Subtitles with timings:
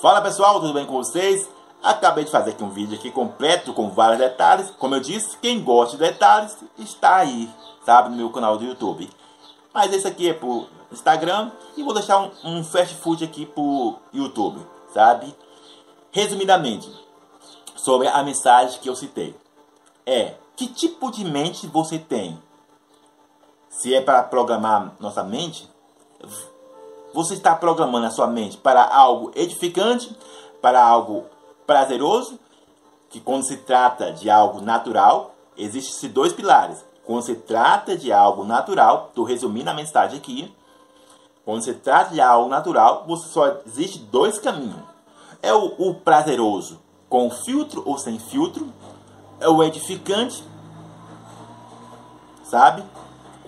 [0.00, 1.46] Fala pessoal, tudo bem com vocês?
[1.82, 4.70] Acabei de fazer aqui um vídeo aqui completo com vários detalhes.
[4.78, 7.50] Como eu disse, quem gosta de detalhes está aí,
[7.84, 9.10] sabe, no meu canal do YouTube.
[9.74, 13.96] Mas esse aqui é pro Instagram e vou deixar um, um fast food aqui pro
[14.10, 15.36] YouTube, sabe?
[16.10, 16.90] Resumidamente,
[17.76, 19.36] sobre a mensagem que eu citei.
[20.06, 22.42] É, que tipo de mente você tem?
[23.68, 25.68] Se é para programar nossa mente,
[27.12, 30.16] você está programando a sua mente para algo edificante,
[30.60, 31.24] para algo
[31.66, 32.38] prazeroso,
[33.08, 36.84] que quando se trata de algo natural, existem dois pilares.
[37.04, 40.54] Quando se trata de algo natural, estou resumindo a mensagem aqui.
[41.44, 44.82] Quando se trata de algo natural, você só existe dois caminhos.
[45.42, 48.72] É o, o prazeroso, com filtro ou sem filtro.
[49.40, 50.44] É o edificante,
[52.44, 52.84] sabe?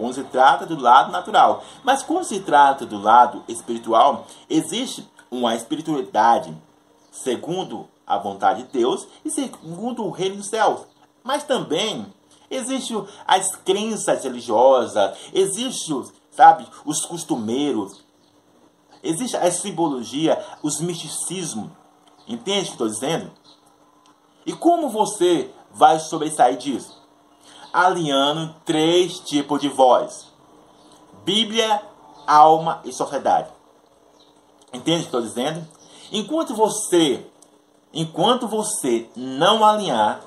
[0.03, 1.63] Quando se trata do lado natural.
[1.85, 6.53] Mas quando se trata do lado espiritual, existe uma espiritualidade
[7.13, 10.81] segundo a vontade de Deus e segundo o reino dos céus.
[11.23, 12.05] Mas também
[12.51, 18.05] existem as crenças religiosas, existem, sabe, os costumeiros,
[19.05, 21.71] existe a simbologia, os misticismos.
[22.27, 23.31] Entende o que estou dizendo?
[24.45, 27.02] E como você vai sobressair disso?
[27.73, 30.27] Alinhando três tipos de voz:
[31.25, 31.83] Bíblia,
[32.27, 33.49] alma e sociedade.
[34.73, 35.67] Entende o que estou dizendo?
[36.11, 37.25] Enquanto você,
[37.93, 40.21] enquanto você não alinhar,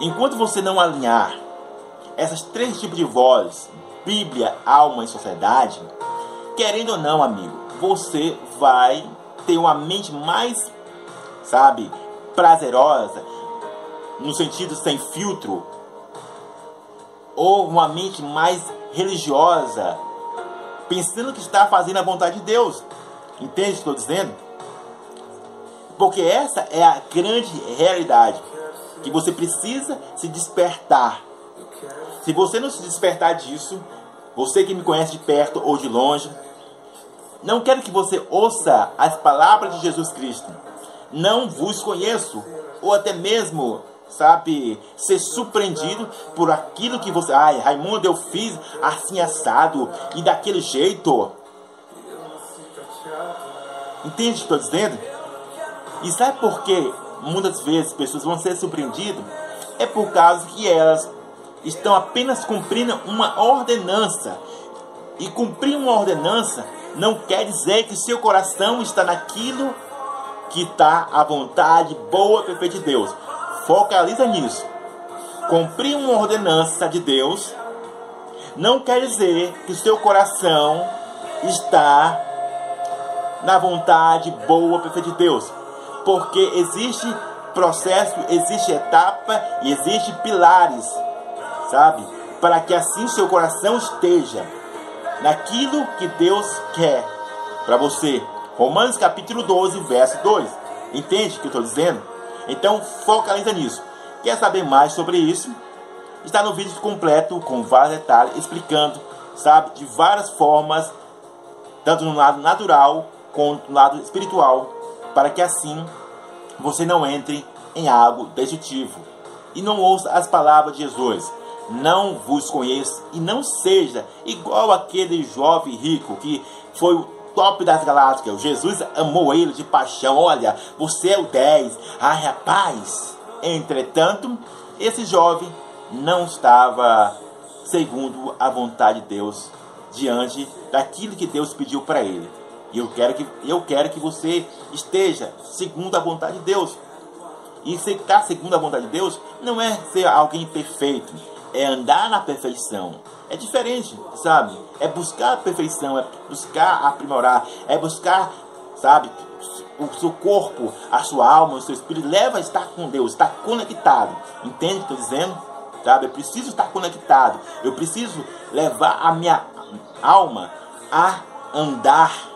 [0.00, 1.36] enquanto você não alinhar
[2.16, 3.70] essas três tipos de voz,
[4.04, 5.80] Bíblia, alma e sociedade,
[6.56, 9.08] querendo ou não, amigo, você vai
[9.46, 10.70] ter uma mente mais,
[11.42, 11.90] sabe,
[12.34, 13.24] prazerosa,
[14.22, 15.66] no sentido sem filtro,
[17.34, 19.98] ou uma mente mais religiosa,
[20.88, 22.82] pensando que está fazendo a vontade de Deus.
[23.40, 24.34] Entende o que estou dizendo?
[25.98, 28.40] Porque essa é a grande realidade
[29.02, 31.20] que você precisa se despertar.
[32.24, 33.82] Se você não se despertar disso,
[34.36, 36.30] você que me conhece de perto ou de longe,
[37.42, 40.50] não quero que você ouça as palavras de Jesus Cristo.
[41.10, 42.42] Não vos conheço,
[42.80, 43.82] ou até mesmo
[44.16, 47.32] sabe, ser surpreendido por aquilo que você.
[47.32, 51.32] Ai, Raimundo, eu fiz assim assado e daquele jeito.
[54.04, 54.98] Entende o que estou dizendo?
[56.02, 59.24] E sabe por que muitas vezes pessoas vão ser surpreendidas?
[59.78, 61.08] É por causa que elas
[61.64, 64.38] estão apenas cumprindo uma ordenança.
[65.18, 69.72] E cumprir uma ordenança não quer dizer que seu coração está naquilo
[70.50, 73.14] que está à vontade boa perfeita de Deus.
[73.66, 74.64] Focaliza nisso.
[75.48, 77.54] Cumprir uma ordenança de Deus
[78.56, 80.86] não quer dizer que o seu coração
[81.44, 82.20] está
[83.44, 85.50] na vontade boa, perfeita de Deus.
[86.04, 87.06] Porque existe
[87.54, 90.86] processo, existe etapa e existe pilares,
[91.70, 92.04] sabe?
[92.40, 94.44] Para que assim seu coração esteja
[95.22, 97.04] naquilo que Deus quer
[97.64, 98.22] para você.
[98.56, 100.48] Romanos capítulo 12, verso 2.
[100.94, 102.11] Entende o que eu estou dizendo?
[102.48, 103.82] Então focaliza nisso.
[104.22, 105.50] Quer saber mais sobre isso?
[106.24, 109.00] Está no vídeo completo com vários detalhes explicando,
[109.34, 110.90] sabe, de várias formas,
[111.84, 114.72] tanto no lado natural quanto no lado espiritual,
[115.14, 115.84] para que assim
[116.60, 117.44] você não entre
[117.74, 119.00] em algo destrutivo
[119.54, 121.30] e não ouça as palavras de Jesus.
[121.70, 126.44] Não vos conheço e não seja igual aquele jovem rico que
[126.74, 127.04] foi
[127.42, 128.40] top das galáxias.
[128.40, 130.16] Jesus amou ele de paixão.
[130.16, 131.76] Olha, você é o 10.
[132.00, 133.16] Ai, rapaz.
[133.42, 134.38] Entretanto,
[134.78, 135.52] esse jovem
[135.90, 137.16] não estava
[137.64, 139.50] segundo a vontade de Deus
[139.92, 142.30] diante daquilo que Deus pediu para ele.
[142.72, 146.78] E eu quero que eu quero que você esteja segundo a vontade de Deus.
[147.64, 151.12] E se está segundo a vontade de Deus, não é ser alguém perfeito,
[151.54, 152.96] é andar na perfeição.
[153.28, 154.56] É diferente, sabe?
[154.80, 158.30] É buscar a perfeição, é buscar aprimorar, é buscar,
[158.76, 159.10] sabe,
[159.78, 163.30] o seu corpo, a sua alma, o seu espírito leva a estar com Deus, estar
[163.44, 164.16] conectado.
[164.44, 165.38] Entende o que eu estou dizendo?
[165.84, 166.06] Sabe?
[166.06, 167.40] Eu preciso estar conectado.
[167.64, 169.44] Eu preciso levar a minha
[170.02, 170.50] alma
[170.90, 171.20] a
[171.54, 172.32] andar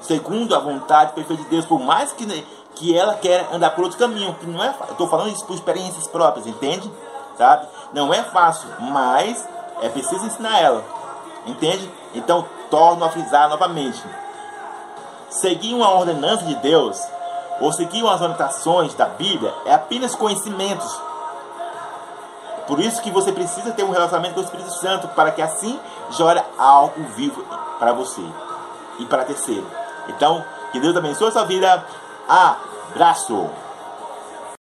[0.00, 2.26] segundo a vontade perfeita de Deus, por mais que,
[2.74, 5.54] que ela quer andar por outro caminho, que não é, eu estou falando isso por
[5.54, 6.90] experiências próprias, entende?
[7.36, 7.66] Sabe?
[7.92, 9.46] Não é fácil, mas
[9.82, 10.84] é preciso ensinar ela.
[11.46, 11.90] Entende?
[12.14, 14.02] Então, torno a frisar novamente.
[15.28, 17.00] Seguir uma ordenança de Deus
[17.60, 21.00] ou seguir umas orientações da Bíblia é apenas conhecimentos.
[22.66, 25.78] Por isso que você precisa ter um relacionamento com o Espírito Santo para que assim
[26.10, 27.44] jore algo vivo
[27.78, 28.22] para você
[28.98, 29.66] e para terceiro.
[30.08, 31.86] Então, Que Deus abençoe a sua vida.
[32.28, 33.48] Abraço!